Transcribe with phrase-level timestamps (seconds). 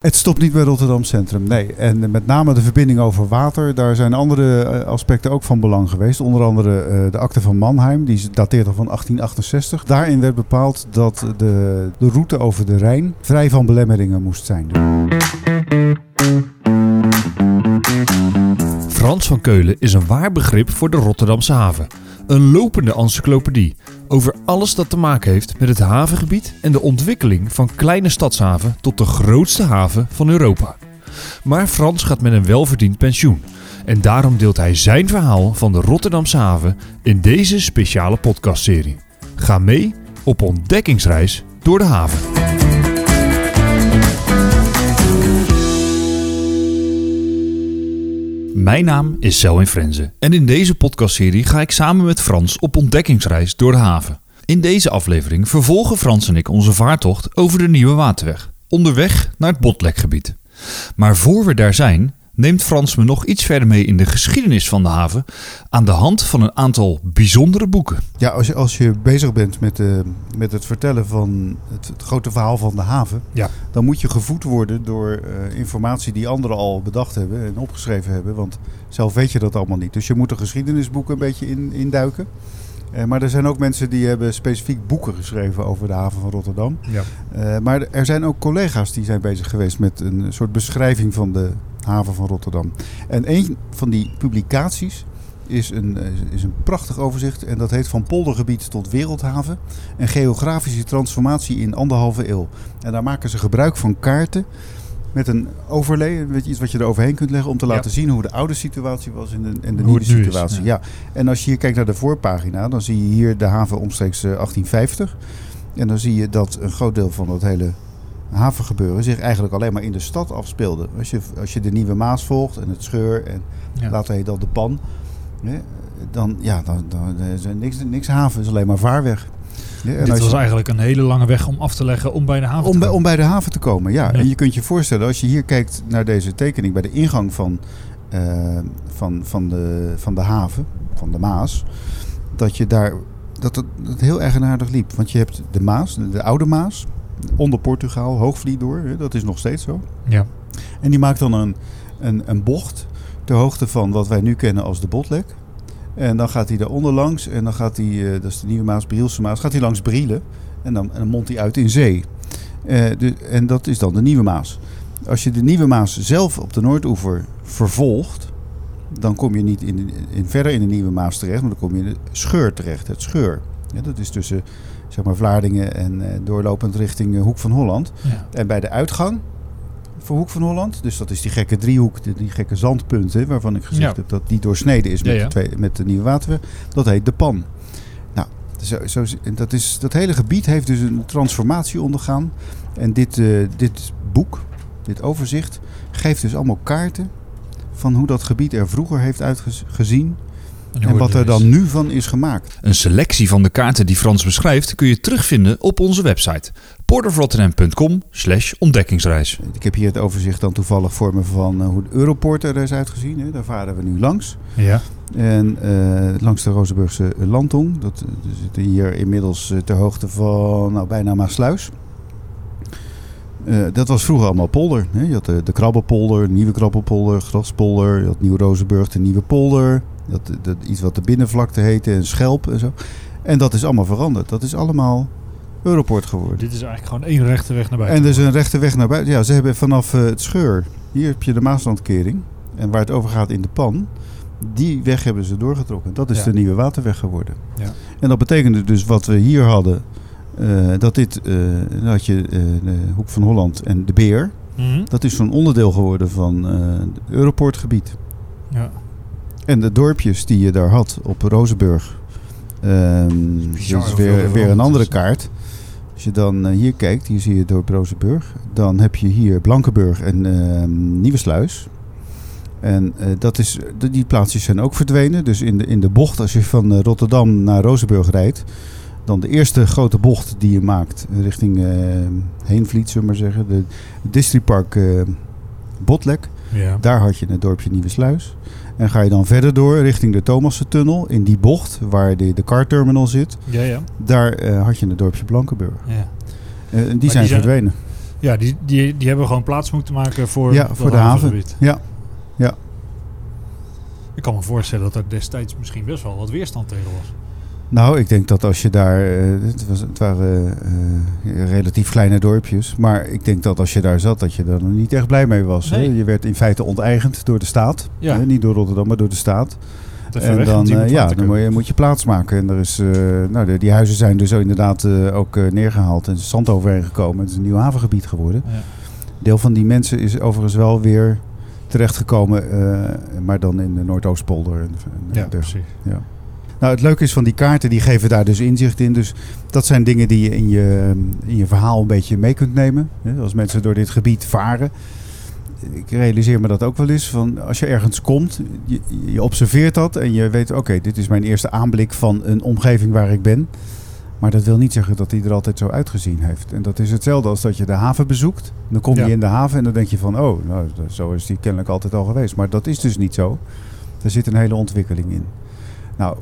[0.00, 1.74] Het stopt niet bij Rotterdam Centrum, nee.
[1.74, 5.90] En met name de verbinding over water, daar zijn andere eh, aspecten ook van belang
[5.90, 6.20] geweest.
[6.20, 9.84] Onder andere uh, de akte van Mannheim, die dateert al van 1868.
[9.84, 14.70] Daarin werd bepaald dat de, de route over de Rijn vrij van belemmeringen moest zijn.
[19.00, 21.86] Frans van Keulen is een waar begrip voor de Rotterdamse haven.
[22.26, 23.76] Een lopende encyclopedie
[24.08, 28.76] over alles dat te maken heeft met het havengebied en de ontwikkeling van kleine stadshaven
[28.80, 30.76] tot de grootste haven van Europa.
[31.44, 33.42] Maar Frans gaat met een welverdiend pensioen
[33.84, 38.96] en daarom deelt hij zijn verhaal van de Rotterdamse haven in deze speciale podcastserie.
[39.34, 42.18] Ga mee op ontdekkingsreis door de haven.
[48.54, 52.76] Mijn naam is Selwyn Frenze en in deze podcastserie ga ik samen met Frans op
[52.76, 54.20] ontdekkingsreis door de haven.
[54.44, 59.50] In deze aflevering vervolgen Frans en ik onze vaartocht over de Nieuwe Waterweg, onderweg naar
[59.50, 60.36] het Botlekgebied.
[60.96, 64.68] Maar voor we daar zijn, neemt Frans me nog iets verder mee in de geschiedenis
[64.68, 65.24] van de haven
[65.68, 67.98] aan de hand van een aantal bijzondere boeken.
[68.16, 70.00] Ja, als je, als je bezig bent met, uh,
[70.36, 73.48] met het vertellen van het, het, grote verhaal van de haven, ja.
[73.70, 78.12] dan moet je gevoed worden door uh, informatie die anderen al bedacht hebben en opgeschreven
[78.12, 78.34] hebben.
[78.34, 79.92] Want zelf weet je dat allemaal niet.
[79.92, 82.26] Dus je moet de geschiedenisboeken een beetje in, induiken.
[82.94, 86.30] Uh, maar er zijn ook mensen die hebben specifiek boeken geschreven over de haven van
[86.30, 86.78] Rotterdam.
[86.80, 87.02] Ja.
[87.36, 91.32] Uh, maar er zijn ook collega's die zijn bezig geweest met een soort beschrijving van
[91.32, 91.50] de
[91.84, 92.72] haven van Rotterdam.
[93.08, 95.04] En een van die publicaties
[95.46, 95.98] is een,
[96.30, 97.44] is een prachtig overzicht.
[97.44, 99.58] En dat heet Van poldergebied tot wereldhaven.
[99.96, 102.48] Een geografische transformatie in anderhalve eeuw.
[102.80, 104.44] En daar maken ze gebruik van kaarten
[105.12, 107.90] met een overlay, weet je, iets wat je er overheen kunt leggen om te laten
[107.90, 107.96] ja.
[107.96, 110.58] zien hoe de oude situatie was en de, en de nieuwe situatie.
[110.58, 110.80] Is, ja.
[110.82, 111.10] ja.
[111.12, 114.20] En als je hier kijkt naar de voorpagina, dan zie je hier de haven omstreeks
[114.20, 115.16] 1850.
[115.74, 117.72] En dan zie je dat een groot deel van dat hele
[118.30, 120.88] havengebeuren zich eigenlijk alleen maar in de stad afspeelde.
[120.98, 123.90] Als je, als je de Nieuwe Maas volgt en het Scheur en ja.
[123.90, 124.80] later heet dat de Pan,
[125.44, 125.58] hè,
[126.10, 129.28] dan, ja, dan, dan is er niks, niks haven, is alleen maar vaarweg.
[129.82, 132.40] Ja, Dit was je, eigenlijk een hele lange weg om af te leggen om bij
[132.40, 132.96] de haven om te bij, komen.
[132.96, 134.04] Om bij de haven te komen, ja.
[134.04, 134.12] ja.
[134.12, 137.34] En je kunt je voorstellen, als je hier kijkt naar deze tekening bij de ingang
[137.34, 137.60] van,
[138.14, 141.64] uh, van, van, de, van de haven, van de Maas,
[142.36, 142.92] dat je daar
[143.40, 144.92] dat het, dat heel eigenaardig liep.
[144.92, 146.86] Want je hebt de Maas, de, de oude Maas,
[147.36, 149.80] onder Portugaal, Hoogvliet door, hè, dat is nog steeds zo.
[150.08, 150.26] Ja.
[150.80, 151.56] En die maakt dan een,
[152.00, 152.86] een, een bocht
[153.24, 155.24] ter hoogte van wat wij nu kennen als de Botlek.
[155.94, 158.64] En dan gaat hij daaronder langs en dan gaat hij, uh, dat is de Nieuwe
[158.64, 160.22] Maas, Brielse Maas, gaat hij langs Brielen.
[160.62, 162.04] En dan, en dan mondt hij uit in zee.
[162.66, 164.58] Uh, de, en dat is dan de Nieuwe Maas.
[165.06, 168.28] Als je de Nieuwe Maas zelf op de Noordoever vervolgt,
[168.98, 171.76] dan kom je niet in, in, verder in de Nieuwe Maas terecht, maar dan kom
[171.76, 172.86] je in de Scheur terecht.
[172.86, 173.40] Het Scheur.
[173.74, 174.42] Ja, dat is tussen
[174.90, 177.92] zeg maar Vlaardingen en uh, doorlopend richting uh, Hoek van Holland.
[178.02, 178.26] Ja.
[178.32, 179.20] En bij de uitgang
[179.98, 183.56] voor Hoek van Holland, dus dat is die gekke driehoek, die, die gekke zandpunten, waarvan
[183.56, 184.00] ik gezegd Ja.
[184.00, 185.22] heb dat die doorsneden is met, Ja.
[185.22, 187.44] De, twee, met de Nieuwe Waterweg, dat heet de Pan.
[188.14, 188.26] Nou,
[188.86, 192.32] zo, dat, is, dat hele gebied heeft dus een transformatie ondergaan.
[192.78, 194.40] En dit, uh, dit boek,
[194.82, 197.10] dit overzicht, geeft dus allemaal kaarten
[197.72, 200.16] van hoe dat gebied er vroeger heeft uitgezien.
[200.80, 202.58] En, wat er dan nu van is gemaakt.
[202.60, 206.52] Een selectie van de kaarten die Frans beschrijft kun je terugvinden op onze website
[206.84, 209.38] porterofrotterdam.com slash ontdekkingsreis.
[209.52, 212.56] Ik heb hier het overzicht dan toevallig voor me van uh, hoe de Europort er
[212.56, 213.20] is uitgezien.
[213.20, 213.30] Hè.
[213.30, 214.36] Daar varen we nu langs.
[214.54, 214.80] Ja.
[215.16, 217.78] En uh, langs de Rozenburgse Landtong.
[217.78, 221.70] Dat we zitten hier inmiddels ter hoogte van nou, bijna Maasluis.
[223.44, 224.86] Uh, dat was vroeger allemaal polder.
[224.90, 225.02] Hè.
[225.02, 228.00] Je had de, de Krabbelpolder, de Nieuwe Krabbelpolder, Graspolder.
[228.00, 229.82] Je had Nieuw-Rozenburg, de Nieuwe Polder.
[230.10, 232.72] Dat, dat, iets wat de binnenvlakte heette, een schelp en zo.
[233.22, 234.28] En dat is allemaal veranderd.
[234.28, 235.08] Dat is allemaal
[235.62, 236.38] Europort geworden.
[236.38, 237.98] Dit is eigenlijk gewoon één rechte weg naar buiten.
[237.98, 239.12] En dus een rechte weg naar buiten.
[239.12, 242.20] Ja, ze hebben vanaf uh, het scheur, hier heb je de Maaslandkering.
[242.56, 243.86] En waar het over gaat in de pan,
[244.54, 245.94] die weg hebben ze doorgetrokken.
[245.94, 246.24] Dat is Ja.
[246.24, 247.34] de nieuwe waterweg geworden.
[247.56, 247.72] Ja.
[248.00, 249.82] En dat betekende dus wat we hier hadden,
[250.40, 251.34] uh, dat dit, uh,
[251.70, 252.22] dan had je
[252.62, 254.30] de Hoek van Holland en de Beer.
[254.56, 254.84] Mhm.
[254.84, 257.96] Dat is zo'n onderdeel geworden van het Europortgebied.
[258.48, 258.70] Ja.
[259.50, 261.98] En de dorpjes die je daar had op Rozenburg.
[262.64, 265.30] Um, Bizar dat is weer, er weer een andere kaart.
[265.94, 268.34] Als je dan uh, hier kijkt, hier zie je dorp Rozenburg.
[268.52, 270.64] Dan heb je hier Blankenburg en uh,
[271.00, 271.68] Nieuwesluis.
[272.60, 273.58] En uh, dat is,
[273.90, 275.24] die plaatsjes zijn ook verdwenen.
[275.24, 278.44] Dus in de, in de bocht, als je van uh, Rotterdam naar Rozenburg rijdt...
[279.04, 281.66] dan de eerste grote bocht die je maakt richting uh,
[282.44, 283.48] Heenvliet, zullen we maar zeggen.
[283.48, 283.62] De
[284.02, 285.02] Districtpark uh,
[285.84, 286.28] Botlek.
[286.52, 286.78] Ja.
[286.80, 288.36] Daar had je het dorpje Nieuwesluis.
[288.80, 291.06] En ga je dan verder door richting de Thomassentunnel.
[291.08, 293.36] In die bocht waar de, de car terminal zit.
[293.44, 293.80] Ja, ja.
[293.96, 295.72] Daar uh, had je het dorpje Blankenburg.
[295.86, 296.08] ja.
[296.70, 297.72] Uh, en die die zijn verdwenen.
[298.18, 301.42] Ja, die, die, die hebben gewoon plaats moeten maken voor, Ja, voor de haven.
[301.58, 301.80] Ja,
[302.36, 302.54] ja.
[304.14, 307.12] Ik kan me voorstellen dat er destijds misschien best wel wat weerstand tegen was.
[307.70, 309.00] Nou, ik denk dat als je daar.
[309.04, 310.54] eh, het, was, het waren
[311.24, 312.76] eh, relatief kleine dorpjes.
[312.76, 315.26] Maar ik denk dat als je daar zat, dat je daar nog niet echt blij
[315.26, 315.70] mee was.
[315.70, 315.76] hè.
[315.80, 317.88] Je werd in feite onteigend door de staat.
[317.98, 318.18] Ja.
[318.18, 319.56] Hè, Niet door Rotterdam, maar door de staat.
[320.20, 322.38] En dan, eh, ja, dan moet je, moet je plaats maken.
[322.38, 322.82] En er is,
[323.30, 326.08] nou, de, die huizen zijn dus inderdaad ook eh, neergehaald.
[326.08, 327.20] En zand overheen gekomen.
[327.20, 328.42] Het is een nieuw havengebied geworden.
[328.46, 328.52] Ja.
[329.18, 331.18] Deel van die mensen is overigens wel weer
[331.66, 332.44] terechtgekomen.
[333.24, 334.60] maar dan in de Noordoostpolder.
[334.60, 335.62] En, en Ja, precies.
[336.60, 338.92] Nou, het leuke is van die kaarten, die geven daar dus inzicht in.
[338.92, 339.14] Dus
[339.50, 340.92] dat zijn dingen die je in je,
[341.26, 342.90] in je verhaal een beetje mee kunt nemen.
[343.02, 344.70] Hè, Als mensen door dit gebied varen.
[345.72, 347.08] Ik realiseer me dat ook wel eens.
[347.10, 351.08] Van als je ergens komt, je, je observeert dat en je weet, oké, dit is
[351.08, 353.48] mijn eerste aanblik van een omgeving waar ik ben.
[354.18, 356.52] Maar dat wil niet zeggen dat die er altijd zo uitgezien heeft.
[356.52, 358.52] En dat is hetzelfde als dat je de haven bezoekt.
[358.68, 359.06] Dan kom je Ja.
[359.06, 361.94] in de haven en dan denk je van, oh, nou, zo is die kennelijk altijd
[361.94, 362.36] al geweest.
[362.36, 363.38] Maar dat is dus niet zo.
[364.02, 365.24] Er zit een hele ontwikkeling in.
[365.96, 366.16] Nou,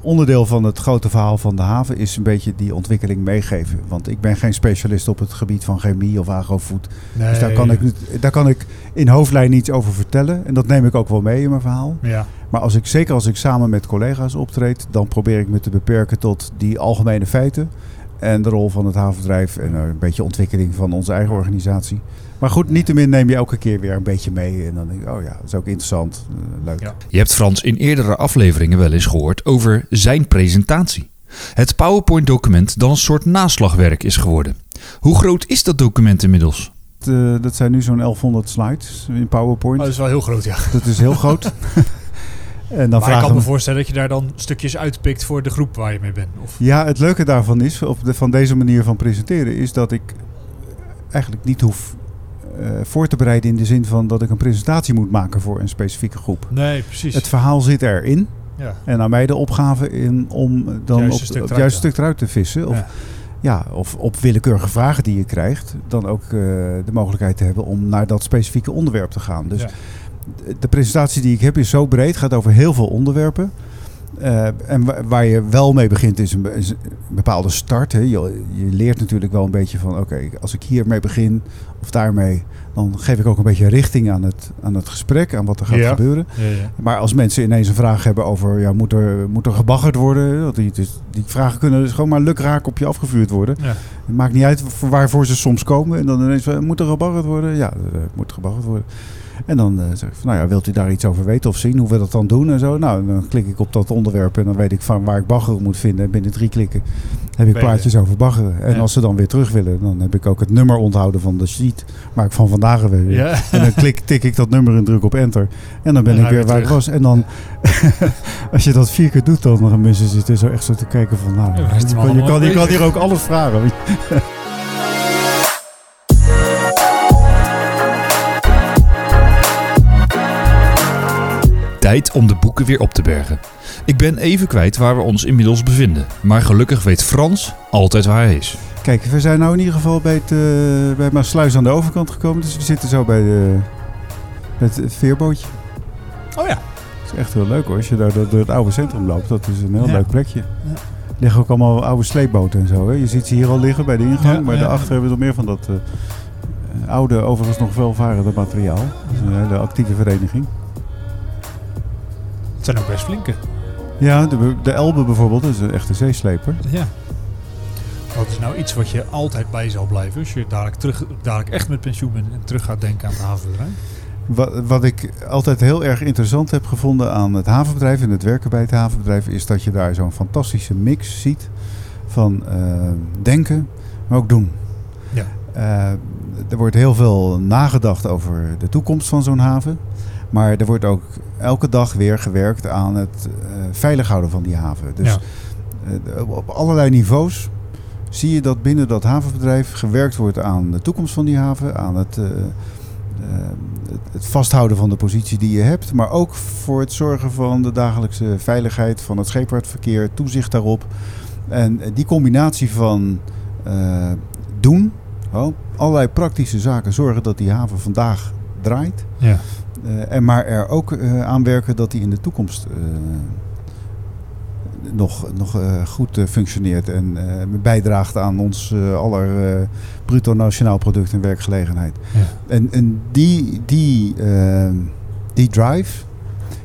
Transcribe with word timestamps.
onderdeel 0.00 0.46
van 0.46 0.64
het 0.64 0.78
grote 0.78 1.10
verhaal 1.10 1.38
van 1.38 1.56
de 1.56 1.62
haven 1.62 1.96
is 1.96 2.16
een 2.16 2.22
beetje 2.22 2.52
die 2.56 2.74
ontwikkeling 2.74 3.24
meegeven. 3.24 3.80
Want 3.88 4.08
ik 4.08 4.20
ben 4.20 4.36
geen 4.36 4.54
specialist 4.54 5.08
op 5.08 5.18
het 5.18 5.32
gebied 5.32 5.64
van 5.64 5.80
chemie 5.80 6.20
of 6.20 6.28
agrofood. 6.28 6.88
Nee, 7.12 7.28
Dus 7.28 7.38
daar 7.38 7.52
kan, 7.52 7.70
ik, 7.70 7.80
daar 8.20 8.30
kan 8.30 8.48
ik 8.48 8.66
in 8.92 9.08
hoofdlijn 9.08 9.52
iets 9.52 9.70
over 9.70 9.92
vertellen. 9.92 10.46
En 10.46 10.54
dat 10.54 10.66
neem 10.66 10.86
ik 10.86 10.94
ook 10.94 11.08
wel 11.08 11.20
mee 11.20 11.42
in 11.42 11.48
mijn 11.48 11.60
verhaal. 11.60 11.96
Ja, 12.02 12.26
Maar 12.50 12.60
als 12.60 12.74
ik, 12.74 12.86
zeker 12.86 13.14
als 13.14 13.26
ik 13.26 13.36
samen 13.36 13.70
met 13.70 13.86
collega's 13.86 14.34
optreed, 14.34 14.86
dan 14.90 15.08
probeer 15.08 15.38
ik 15.38 15.48
me 15.48 15.60
te 15.60 15.70
beperken 15.70 16.18
tot 16.18 16.52
die 16.56 16.78
algemene 16.78 17.26
feiten. 17.26 17.70
En 18.18 18.42
de 18.42 18.48
rol 18.48 18.68
van 18.68 18.86
het 18.86 18.94
havenbedrijf 18.94 19.56
en 19.56 19.74
eh, 19.74 19.80
een 19.80 19.98
beetje 19.98 20.24
ontwikkeling 20.24 20.74
van 20.74 20.92
onze 20.92 21.12
eigen 21.12 21.34
organisatie. 21.34 22.00
Maar 22.40 22.50
goed, 22.50 22.70
niettemin 22.70 23.08
neem 23.08 23.28
je 23.28 23.34
elke 23.34 23.56
keer 23.56 23.80
weer 23.80 23.92
een 23.92 24.02
beetje 24.02 24.30
mee. 24.30 24.66
En 24.66 24.74
dan 24.74 24.88
denk 24.88 25.02
ik, 25.02 25.08
oh 25.08 25.22
ja, 25.22 25.28
dat 25.28 25.46
is 25.46 25.54
ook 25.54 25.66
interessant, 25.66 26.26
eh, 26.28 26.64
leuk. 26.64 26.80
Ja. 26.80 26.94
Je 27.08 27.18
hebt 27.18 27.34
Frans 27.34 27.62
in 27.62 27.74
eerdere 27.74 28.16
afleveringen 28.16 28.78
wel 28.78 28.92
eens 28.92 29.06
gehoord 29.06 29.44
over 29.44 29.86
zijn 29.90 30.28
presentatie. 30.28 31.10
Het 31.54 31.76
PowerPoint-document 31.76 32.78
dat 32.78 32.90
een 32.90 32.96
soort 32.96 33.24
naslagwerk 33.24 34.02
is 34.02 34.16
geworden. 34.16 34.56
Hoe 35.00 35.18
groot 35.18 35.44
is 35.46 35.62
dat 35.62 35.78
document 35.78 36.22
inmiddels? 36.22 36.72
Eh, 37.00 37.34
dat 37.40 37.56
zijn 37.56 37.70
nu 37.70 37.82
zo'n 37.82 37.96
1100 37.96 38.48
slides 38.48 39.06
in 39.08 39.28
PowerPoint. 39.28 39.78
Oh, 39.78 39.84
dat 39.84 39.92
is 39.92 39.98
wel 39.98 40.06
heel 40.06 40.20
groot, 40.20 40.44
ja. 40.44 40.56
Dat 40.72 40.84
is 40.84 40.98
heel 40.98 41.14
groot. 41.14 41.44
en 42.68 42.90
dan 42.90 43.00
maar 43.00 43.12
ik 43.12 43.20
kan 43.20 43.34
me 43.34 43.40
voorstellen 43.40 43.78
dat 43.78 43.88
je 43.88 43.94
daar 43.94 44.08
dan 44.08 44.32
stukjes 44.34 44.76
uitpikt 44.76 45.24
voor 45.24 45.42
de 45.42 45.50
groep 45.50 45.76
waar 45.76 45.92
je 45.92 46.00
mee 46.00 46.12
bent. 46.12 46.28
Of, 46.42 46.54
Ja, 46.58 46.86
het 46.86 46.98
leuke 46.98 47.24
daarvan 47.24 47.60
is, 47.60 47.82
op 47.82 48.04
de, 48.04 48.14
van 48.14 48.30
deze 48.30 48.56
manier 48.56 48.82
van 48.82 48.96
presenteren, 48.96 49.56
is 49.56 49.72
dat 49.72 49.92
ik 49.92 50.02
eigenlijk 51.10 51.44
niet 51.44 51.60
hoef 51.60 51.94
voor 52.82 53.06
te 53.06 53.16
bereiden 53.16 53.50
in 53.50 53.56
de 53.56 53.64
zin 53.64 53.84
van 53.84 54.06
dat 54.06 54.22
ik 54.22 54.30
een 54.30 54.36
presentatie 54.36 54.94
moet 54.94 55.10
maken 55.10 55.40
voor 55.40 55.60
een 55.60 55.68
specifieke 55.68 56.18
groep. 56.18 56.46
nee, 56.50 56.82
precies. 56.82 57.14
Het 57.14 57.28
verhaal 57.28 57.60
zit 57.60 57.82
erin 57.82 58.26
ja. 58.56 58.74
en 58.84 59.00
aan 59.00 59.10
mij 59.10 59.26
de 59.26 59.34
opgave 59.34 59.90
in 59.90 60.26
om 60.28 60.64
dan 60.84 60.98
juiste 60.98 61.20
op, 61.22 61.26
stuk 61.26 61.42
op 61.42 61.48
het 61.48 61.58
juiste 61.58 61.80
te 61.80 61.86
stuk 61.86 61.98
eruit 61.98 62.18
te 62.18 62.26
vissen. 62.28 62.68
Of, 62.68 62.76
Ja. 62.76 62.86
ja. 63.40 63.64
of 63.72 63.94
op 63.94 64.16
willekeurige 64.16 64.68
vragen 64.68 65.02
die 65.02 65.16
je 65.16 65.24
krijgt, 65.24 65.74
dan 65.88 66.06
ook 66.06 66.22
eh, 66.22 66.30
de 66.30 66.92
mogelijkheid 66.92 67.36
te 67.36 67.44
hebben 67.44 67.64
om 67.64 67.88
naar 67.88 68.06
dat 68.06 68.22
specifieke 68.22 68.72
onderwerp 68.72 69.10
te 69.10 69.20
gaan. 69.20 69.48
Dus 69.48 69.60
Ja. 69.62 69.68
de 70.60 70.68
presentatie 70.68 71.22
die 71.22 71.34
ik 71.34 71.40
heb 71.40 71.58
is 71.58 71.70
zo 71.70 71.86
breed, 71.86 72.16
gaat 72.16 72.34
over 72.34 72.50
heel 72.52 72.74
veel 72.74 72.86
onderwerpen. 72.86 73.52
Eh, 74.18 74.46
en 74.66 74.84
wa- 74.84 75.04
waar 75.04 75.24
je 75.24 75.48
wel 75.48 75.72
mee 75.72 75.88
begint 75.88 76.18
is 76.18 76.32
een, 76.32 76.42
be- 76.42 76.54
is 76.54 76.70
een 76.70 76.76
bepaalde 77.08 77.48
start. 77.48 77.92
Hè. 77.92 77.98
Je, 77.98 78.42
je 78.52 78.64
leert 78.70 78.98
natuurlijk 79.00 79.32
wel 79.32 79.44
een 79.44 79.50
beetje 79.50 79.78
van, 79.78 79.98
oké, 79.98 80.20
als 80.40 80.54
ik 80.54 80.62
hiermee 80.62 81.00
begin 81.00 81.42
of 81.82 81.90
daarmee, 81.90 82.42
dan 82.74 82.94
geef 82.98 83.18
ik 83.18 83.26
ook 83.26 83.38
een 83.38 83.44
beetje 83.44 83.68
richting 83.68 84.10
aan 84.10 84.22
het, 84.22 84.50
aan 84.62 84.74
het 84.74 84.88
gesprek, 84.88 85.34
aan 85.34 85.44
wat 85.44 85.60
er 85.60 85.66
gaat 85.66 85.76
Ja. 85.78 85.88
gebeuren. 85.88 86.26
Ja, 86.34 86.44
ja. 86.44 86.70
Maar 86.76 86.98
als 86.98 87.14
mensen 87.14 87.42
ineens 87.42 87.68
een 87.68 87.74
vraag 87.74 88.04
hebben 88.04 88.24
over, 88.24 88.60
ja, 88.60 88.72
moet 88.72 88.92
er, 88.92 89.28
moet 89.28 89.46
er 89.46 89.52
gebaggerd 89.52 89.94
worden? 89.94 90.54
Die, 90.54 90.70
dus 90.72 91.00
die 91.10 91.22
vragen 91.26 91.58
kunnen 91.58 91.80
dus 91.82 91.92
gewoon 91.92 92.08
maar 92.08 92.20
lukraak 92.20 92.66
op 92.66 92.78
je 92.78 92.86
afgevuurd 92.86 93.30
worden. 93.30 93.56
Het 94.06 94.16
maakt 94.16 94.32
niet 94.32 94.44
uit 94.44 94.62
voor- 94.66 94.88
waarvoor 94.88 95.26
ze 95.26 95.36
soms 95.36 95.62
komen. 95.62 95.98
En 95.98 96.06
dan 96.06 96.20
ineens, 96.22 96.42
van, 96.42 96.64
moet 96.64 96.80
er 96.80 96.86
gebaggerd 96.86 97.24
worden? 97.24 97.56
Ja, 97.56 97.70
er 97.72 98.00
eh, 98.00 98.06
moet 98.14 98.32
gebaggerd 98.32 98.64
worden. 98.64 98.84
En 99.46 99.56
dan 99.56 99.80
eh, 99.80 99.84
zeg 99.94 100.08
ik 100.08 100.14
van, 100.14 100.26
nou 100.28 100.42
ja, 100.42 100.48
wilt 100.48 100.66
u 100.66 100.72
daar 100.72 100.90
iets 100.90 101.04
over 101.04 101.24
weten 101.24 101.50
of 101.50 101.56
zien? 101.56 101.78
Hoe 101.78 101.88
we 101.88 101.98
dat 101.98 102.12
dan 102.12 102.26
doen 102.26 102.50
en 102.50 102.58
zo? 102.58 102.78
Nou, 102.78 103.06
dan 103.06 103.28
klik 103.28 103.46
ik 103.46 103.60
op 103.60 103.72
dat 103.72 103.90
onderwerp 103.90 104.38
en 104.38 104.44
dan 104.44 104.56
weet 104.56 104.72
ik 104.72 104.82
van 104.82 105.04
waar 105.04 105.18
ik 105.18 105.26
baggeren 105.26 105.62
moet 105.62 105.76
vinden. 105.76 106.04
En 106.04 106.10
binnen 106.10 106.30
drie 106.30 106.48
klikken 106.48 106.82
heb 107.36 107.48
ik 107.48 107.58
plaatjes 107.58 107.96
over 107.96 108.16
baggeren. 108.16 108.62
En 108.62 108.74
Ja. 108.74 108.80
als 108.80 108.92
ze 108.92 109.00
dan 109.00 109.16
weer 109.16 109.26
terug 109.26 109.50
willen, 109.50 109.78
dan 109.80 110.00
heb 110.00 110.14
ik 110.14 110.26
ook 110.26 110.40
het 110.40 110.50
nummer 110.50 110.76
onthouden 110.76 111.20
van 111.20 111.36
de 111.36 111.46
sheet 111.46 111.84
waar 112.12 112.24
ik 112.24 112.32
van 112.32 112.48
vandaag. 112.48 112.82
Ja. 113.08 113.34
En 113.50 113.60
dan 113.60 113.74
klik, 113.74 114.00
tik 114.04 114.24
ik 114.24 114.36
dat 114.36 114.50
nummer 114.50 114.76
en 114.76 114.84
druk 114.84 115.04
op 115.04 115.14
enter. 115.14 115.48
En 115.82 115.94
dan 115.94 116.04
ben 116.04 116.16
En 116.16 116.24
ik 116.24 116.28
weer 116.28 116.40
weer 116.40 116.52
waar 116.52 116.62
ik 116.62 116.68
was. 116.68 116.88
En 116.88 117.02
dan, 117.02 117.24
als 118.52 118.64
je 118.64 118.72
dat 118.72 118.90
vier 118.90 119.10
keer 119.10 119.24
doet, 119.24 119.42
dan 119.42 119.58
gaan 119.58 119.80
mensen 119.80 120.08
zitten 120.08 120.38
zo 120.38 120.48
echt 120.48 120.64
zo 120.64 120.74
te 120.74 120.86
kijken 120.86 121.18
van, 121.18 121.34
nou, 121.34 121.56
Ja, 121.56 121.68
je, 121.76 121.94
kan, 121.94 122.42
je, 122.42 122.52
kan, 122.52 122.68
hier 122.68 122.82
ook 122.82 122.96
alles 122.96 123.20
vragen. 123.20 123.60
Tijd 131.90 132.12
om 132.12 132.26
de 132.26 132.34
boeken 132.34 132.64
weer 132.64 132.80
op 132.80 132.92
te 132.92 133.02
bergen. 133.02 133.38
Ik 133.84 133.96
ben 133.96 134.18
even 134.18 134.46
kwijt 134.46 134.76
waar 134.76 134.96
we 134.96 135.02
ons 135.02 135.24
inmiddels 135.24 135.62
bevinden. 135.62 136.06
Maar 136.20 136.42
gelukkig 136.42 136.82
weet 136.82 137.02
Frans 137.02 137.54
altijd 137.70 138.04
waar 138.04 138.24
hij 138.24 138.34
is. 138.34 138.58
Kijk, 138.82 139.04
we 139.04 139.20
zijn 139.20 139.38
nou 139.38 139.52
in 139.52 139.58
ieder 139.58 139.74
geval 139.74 140.00
bij 140.00 140.14
het, 140.14 140.32
eh, 140.32 140.96
bij 140.96 141.08
Maasluis 141.12 141.56
aan 141.56 141.64
de 141.64 141.70
overkant 141.70 142.10
gekomen. 142.10 142.42
Dus 142.42 142.56
we 142.56 142.62
zitten 142.62 142.88
zo 142.88 143.04
bij, 143.04 143.20
de, 143.22 143.56
het 144.58 144.80
veerbootje. 144.86 145.46
Oh 146.38 146.46
ja. 146.46 146.58
Het 147.02 147.12
is 147.12 147.18
echt 147.18 147.34
heel 147.34 147.46
leuk 147.46 147.66
hoor, 147.66 147.76
als 147.76 147.88
je 147.88 147.96
daar 147.96 148.12
door, 148.12 148.38
het 148.38 148.50
oude 148.50 148.70
centrum 148.70 149.06
loopt. 149.06 149.28
Dat 149.28 149.46
is 149.48 149.62
een 149.62 149.74
heel 149.74 149.86
Ja. 149.86 149.92
leuk 149.92 150.06
plekje. 150.06 150.38
Ja. 150.38 150.72
Er 150.72 151.16
liggen 151.18 151.40
ook 151.40 151.48
allemaal 151.48 151.84
oude 151.84 152.02
sleepboten 152.02 152.60
en 152.60 152.68
zo. 152.68 152.88
Hè. 152.88 152.94
Je 152.94 153.06
ziet 153.06 153.26
ze 153.26 153.34
hier 153.34 153.48
al 153.48 153.60
liggen 153.60 153.84
bij 153.84 153.96
de 153.96 154.04
ingang. 154.04 154.36
Ja, 154.36 154.40
maar 154.40 154.54
ja. 154.54 154.60
daarachter 154.60 154.90
hebben 154.92 155.04
we 155.04 155.16
nog 155.16 155.24
meer 155.24 155.34
van 155.34 155.46
dat 155.46 155.68
eh, 155.68 156.92
oude, 156.92 157.20
overigens 157.20 157.58
nog 157.58 157.74
welvarende 157.74 158.32
materiaal. 158.34 158.76
Dat 158.76 159.14
is 159.14 159.20
een 159.20 159.42
hele 159.42 159.58
actieve 159.58 159.94
vereniging. 159.94 160.46
Het 162.60 162.68
zijn 162.68 162.78
ook 162.78 162.86
best 162.86 163.04
flinke. 163.04 163.34
Ja, 163.98 164.26
de, 164.26 164.56
de 164.62 164.72
Elbe 164.72 165.04
bijvoorbeeld 165.04 165.44
is 165.44 165.60
een 165.60 165.72
echte 165.72 165.94
zeesleper. 165.94 166.54
Ja. 166.68 166.86
Wat 168.16 168.26
is 168.26 168.38
nou 168.38 168.56
iets 168.56 168.74
wat 168.74 168.90
je 168.90 169.04
altijd 169.10 169.50
bij 169.50 169.70
zal 169.70 169.86
blijven 169.86 170.20
als 170.20 170.32
je 170.32 170.44
dadelijk, 170.48 170.76
terug, 170.76 171.04
dadelijk 171.22 171.50
echt 171.50 171.68
met 171.68 171.80
pensioen 171.80 172.12
bent 172.12 172.32
en 172.32 172.40
terug 172.44 172.64
gaat 172.64 172.80
denken 172.80 173.08
aan 173.08 173.14
het 173.14 173.22
havenbedrijf? 173.22 173.70
Wat, 174.26 174.66
wat 174.66 174.84
ik 174.84 175.10
altijd 175.28 175.60
heel 175.60 175.84
erg 175.84 176.00
interessant 176.00 176.50
heb 176.50 176.66
gevonden 176.66 177.12
aan 177.12 177.34
het 177.34 177.46
havenbedrijf 177.46 178.02
en 178.02 178.10
het 178.10 178.22
werken 178.22 178.50
bij 178.50 178.60
het 178.60 178.70
havenbedrijf, 178.70 179.28
is 179.28 179.46
dat 179.46 179.62
je 179.62 179.70
daar 179.70 179.94
zo'n 179.94 180.12
fantastische 180.12 180.74
mix 180.74 181.20
ziet 181.20 181.50
van 182.06 182.46
eh, 182.46 182.90
denken, 183.22 183.68
maar 184.06 184.18
ook 184.18 184.28
doen. 184.28 184.50
Ja. 185.12 185.26
Eh, 185.52 185.90
er 186.48 186.56
wordt 186.56 186.74
heel 186.74 186.94
veel 186.94 187.38
nagedacht 187.38 188.06
over 188.06 188.54
de 188.58 188.68
toekomst 188.68 189.08
van 189.08 189.22
zo'n 189.22 189.38
haven. 189.38 189.78
Maar 190.30 190.56
er 190.56 190.66
wordt 190.66 190.84
ook 190.84 191.02
elke 191.38 191.68
dag 191.68 191.92
weer 191.92 192.18
gewerkt 192.18 192.66
aan 192.66 192.96
het 192.96 193.28
eh, 193.28 193.62
veilig 193.70 194.08
houden 194.08 194.30
van 194.30 194.42
die 194.42 194.56
haven. 194.56 194.92
Dus 194.94 195.06
Ja. 195.12 195.18
eh, 196.16 196.28
op- 196.30 196.48
allerlei 196.48 196.90
niveaus 196.90 197.48
zie 198.10 198.30
je 198.34 198.40
dat 198.40 198.62
binnen 198.62 198.88
dat 198.88 199.02
havenbedrijf 199.02 199.72
gewerkt 199.72 200.16
wordt 200.16 200.38
aan 200.38 200.70
de 200.70 200.80
toekomst 200.80 201.14
van 201.14 201.24
die 201.24 201.36
haven, 201.38 201.76
aan 201.76 201.96
het, 201.96 202.18
eh, 202.18 202.24
het- 203.88 204.00
het 204.12 204.26
vasthouden 204.26 204.76
van 204.76 204.88
de 204.88 204.96
positie 204.96 205.38
die 205.38 205.50
je 205.56 205.62
hebt, 205.62 205.92
maar 205.92 206.10
ook 206.10 206.34
voor 206.34 206.80
het 206.80 206.92
zorgen 206.92 207.32
van 207.32 207.62
de 207.62 207.72
dagelijkse 207.72 208.34
veiligheid 208.38 209.00
van 209.00 209.16
het 209.16 209.26
scheepvaartverkeer, 209.28 210.14
toezicht 210.14 210.50
daarop. 210.50 210.86
En 211.48 211.80
die 211.94 212.04
combinatie 212.04 212.70
van 212.72 213.18
doen, 214.60 214.92
oh, 215.32 215.54
allerlei 215.76 216.08
praktische 216.08 216.58
zaken, 216.58 216.92
zorgen 216.92 217.22
dat 217.22 217.38
die 217.38 217.50
haven 217.50 217.78
vandaag 217.80 218.32
draait. 218.60 219.04
Ja. 219.18 219.36
Eh, 219.84 220.12
en 220.12 220.24
maar 220.24 220.44
er 220.44 220.68
ook 220.68 220.92
eh, 220.92 221.22
aan 221.22 221.44
werken 221.44 221.76
dat 221.76 221.90
die 221.90 222.00
in 222.00 222.10
de 222.10 222.20
toekomst 222.20 222.66
eh, 222.70 222.76
nog, 224.92 225.26
nog 225.38 225.58
goed 225.86 226.20
functioneert 226.28 226.88
en 226.88 227.16
bijdraagt 227.62 228.16
aan 228.16 228.38
ons 228.38 228.74
aller 228.96 229.28
bruto 230.04 230.34
nationaal 230.34 230.78
product 230.78 231.12
en 231.12 231.20
werkgelegenheid. 231.20 231.96
Ja. 232.14 232.20
En, 232.54 232.72
en 232.72 233.00
die, 233.10 233.60
die, 233.64 234.14
die 235.32 235.48
drive, 235.48 236.04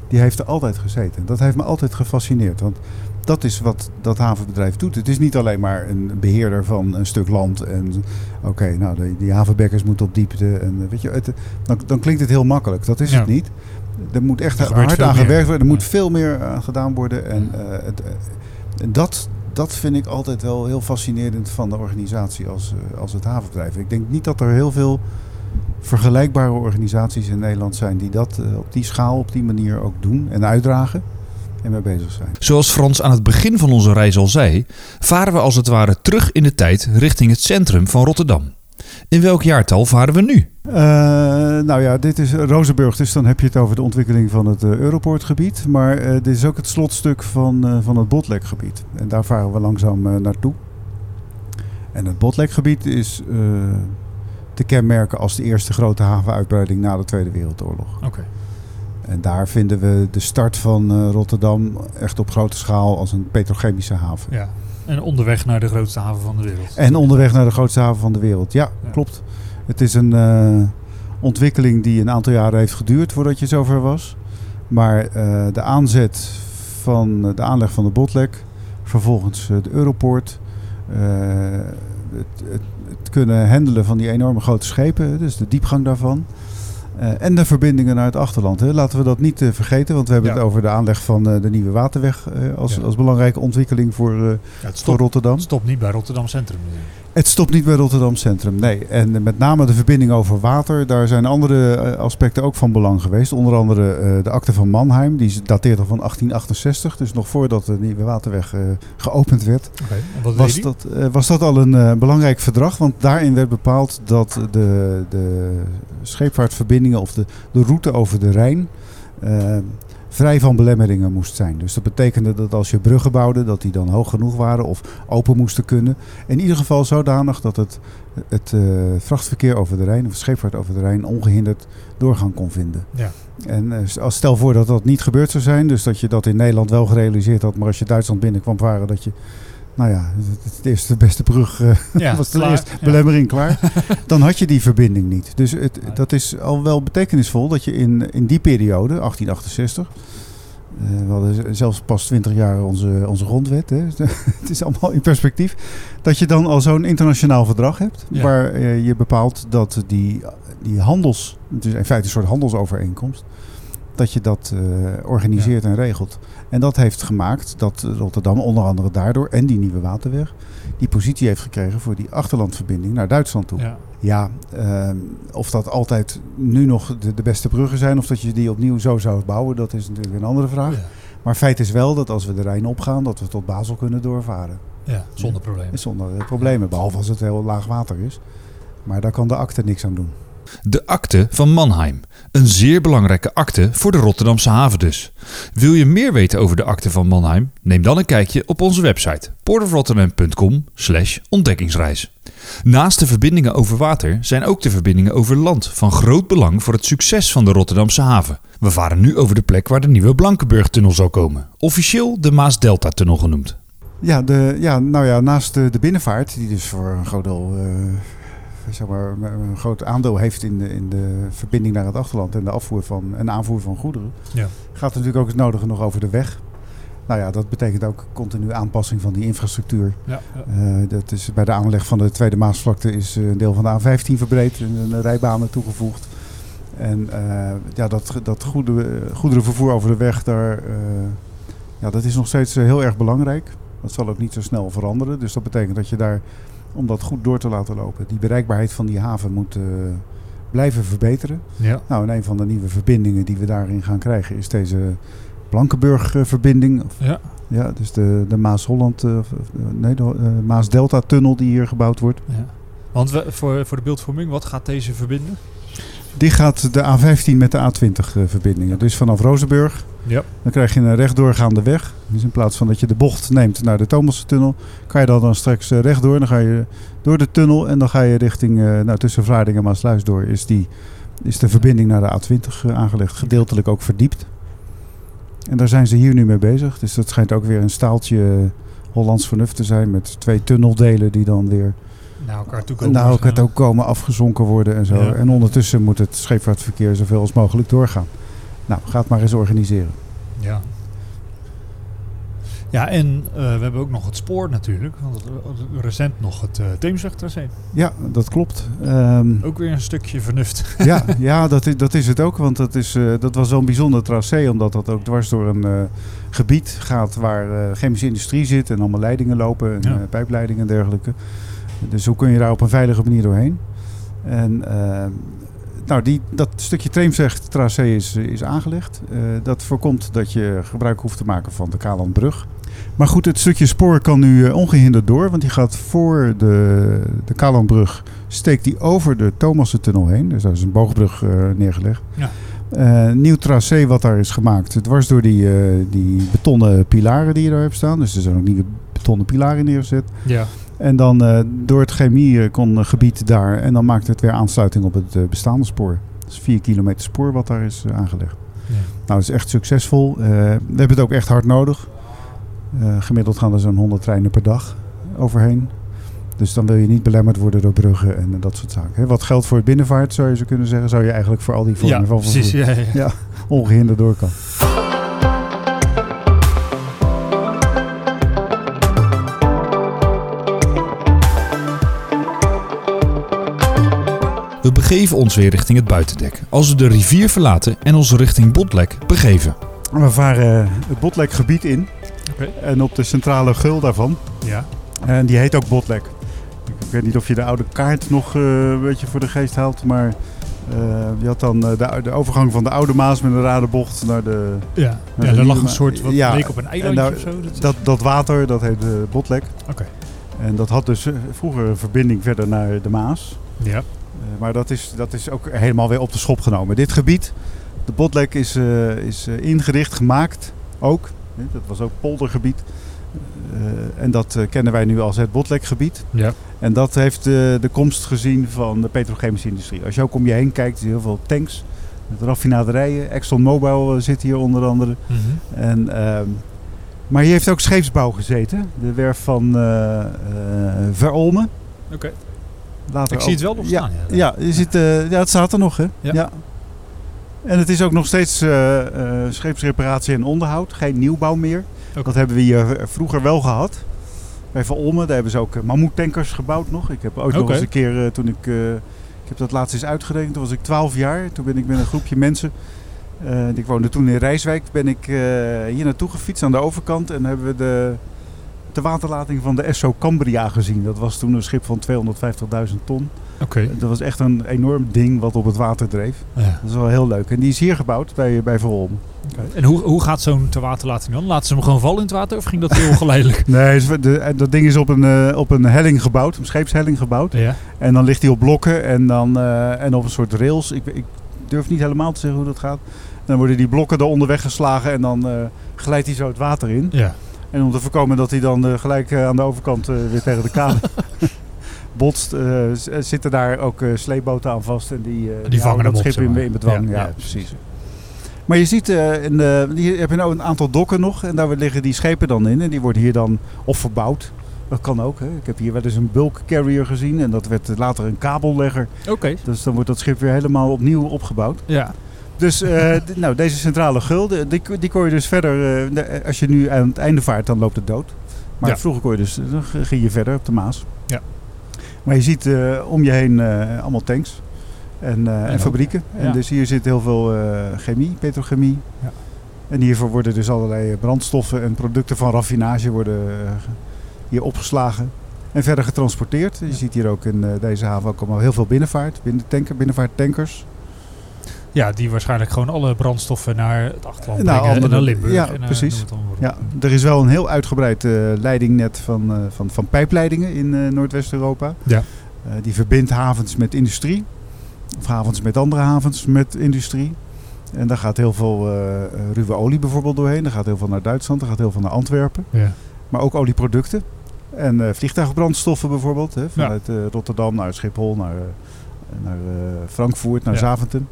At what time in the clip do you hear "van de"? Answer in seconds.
21.49-21.77, 66.21-66.43, 68.01-68.19, 76.81-77.41, 77.71-77.89, 207.31-207.51, 231.85-232.11, 233.53-233.79, 252.23-252.45, 331.51-331.77, 402.51-402.69, 428.49-428.87, 469.41-469.73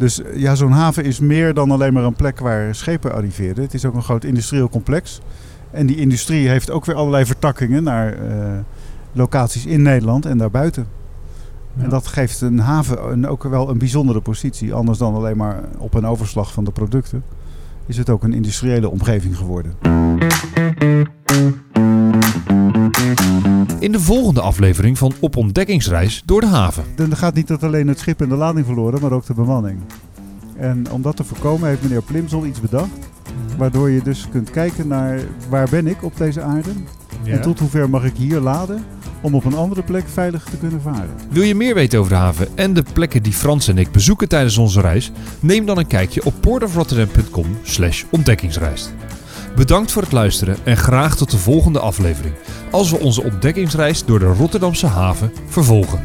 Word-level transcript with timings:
Dus 0.00 0.22
eh, 0.22 0.36
ja, 0.36 0.54
zo'n 0.54 0.72
haven 0.72 1.04
is 1.04 1.18
meer 1.18 1.54
dan 1.54 1.70
alleen 1.70 1.92
maar 1.92 2.04
een 2.04 2.14
plek 2.14 2.38
waar 2.38 2.74
schepen 2.74 3.12
arriveren. 3.14 3.62
Het 3.62 3.74
is 3.74 3.84
ook 3.84 3.94
een 3.94 4.02
groot 4.02 4.24
industrieel 4.24 4.68
complex. 4.68 5.20
En 5.70 5.86
die 5.86 5.96
industrie 5.96 6.48
heeft 6.48 6.70
ook 6.70 6.84
weer 6.84 6.96
allerlei 6.96 7.24
vertakkingen 7.24 7.82
naar 7.82 8.12
eh, 8.12 8.58
locaties 9.12 9.66
in 9.66 9.82
Nederland 9.82 10.26
en 10.26 10.38
daarbuiten. 10.38 10.86
Ja. 11.76 11.82
En 11.82 11.88
dat 11.88 12.06
geeft 12.06 12.40
een 12.40 12.58
haven 12.58 13.12
een, 13.12 13.26
ook 13.26 13.42
wel 13.42 13.68
een 13.68 13.78
bijzondere 13.78 14.20
positie. 14.20 14.74
Anders 14.74 14.98
dan 14.98 15.14
alleen 15.14 15.36
maar 15.36 15.60
op 15.78 15.94
een 15.94 16.06
overslag 16.06 16.52
van 16.52 16.64
de 16.64 16.70
producten. 16.70 17.24
Is 17.86 17.96
het 17.96 18.10
ook 18.10 18.22
een 18.22 18.32
industriële 18.32 18.90
omgeving 18.90 19.36
geworden. 19.36 19.74
In 23.78 23.92
de 23.92 24.00
volgende 24.00 24.40
aflevering 24.40 24.98
van 24.98 25.12
Op 25.20 25.36
Ontdekkingsreis 25.36 26.22
door 26.24 26.40
de 26.40 26.46
haven. 26.46 26.84
Dan 26.94 27.16
gaat 27.16 27.34
niet 27.34 27.48
dat 27.48 27.62
alleen 27.62 27.88
het 27.88 27.98
schip 27.98 28.20
en 28.20 28.28
de 28.28 28.34
lading 28.34 28.66
verloren, 28.66 29.00
maar 29.00 29.12
ook 29.12 29.26
de 29.26 29.34
bemanning. 29.34 29.80
En 30.56 30.90
om 30.90 31.02
dat 31.02 31.16
te 31.16 31.24
voorkomen 31.24 31.68
heeft 31.68 31.82
meneer 31.82 32.02
Plimsoll 32.02 32.46
iets 32.46 32.60
bedacht. 32.60 33.08
Waardoor 33.58 33.90
je 33.90 34.02
dus 34.02 34.26
kunt 34.30 34.50
kijken 34.50 34.88
naar 34.88 35.20
waar 35.48 35.68
ben 35.70 35.86
ik 35.86 36.04
op 36.04 36.16
deze 36.16 36.42
aarde. 36.42 36.70
Ja. 37.22 37.32
En 37.32 37.40
tot 37.40 37.58
hoever 37.58 37.90
mag 37.90 38.04
ik 38.04 38.16
hier 38.16 38.40
laden 38.40 38.84
om 39.20 39.34
op 39.34 39.44
een 39.44 39.54
andere 39.54 39.82
plek 39.82 40.08
veilig 40.08 40.44
te 40.44 40.56
kunnen 40.56 40.80
varen. 40.80 41.10
Wil 41.30 41.42
je 41.42 41.54
meer 41.54 41.74
weten 41.74 41.98
over 41.98 42.12
de 42.12 42.18
haven 42.18 42.48
en 42.54 42.74
de 42.74 42.84
plekken 42.92 43.22
die 43.22 43.32
Frans 43.32 43.68
en 43.68 43.78
ik 43.78 43.90
bezoeken 43.92 44.28
tijdens 44.28 44.58
onze 44.58 44.80
reis? 44.80 45.12
Neem 45.40 45.66
dan 45.66 45.78
een 45.78 45.86
kijkje 45.86 46.24
op 46.24 46.34
portofrotterdam.com 46.40 47.46
slash 47.62 48.04
ontdekkingsreis. 48.10 48.90
Bedankt 49.60 49.92
voor 49.92 50.02
het 50.02 50.12
luisteren 50.12 50.56
en 50.64 50.76
graag 50.76 51.16
tot 51.16 51.30
de 51.30 51.38
volgende 51.38 51.78
aflevering. 51.78 52.34
Als 52.70 52.90
we 52.90 52.98
onze 52.98 53.22
ontdekkingsreis 53.22 54.04
door 54.04 54.18
de 54.18 54.26
Rotterdamse 54.26 54.86
haven 54.86 55.32
vervolgen. 55.48 56.02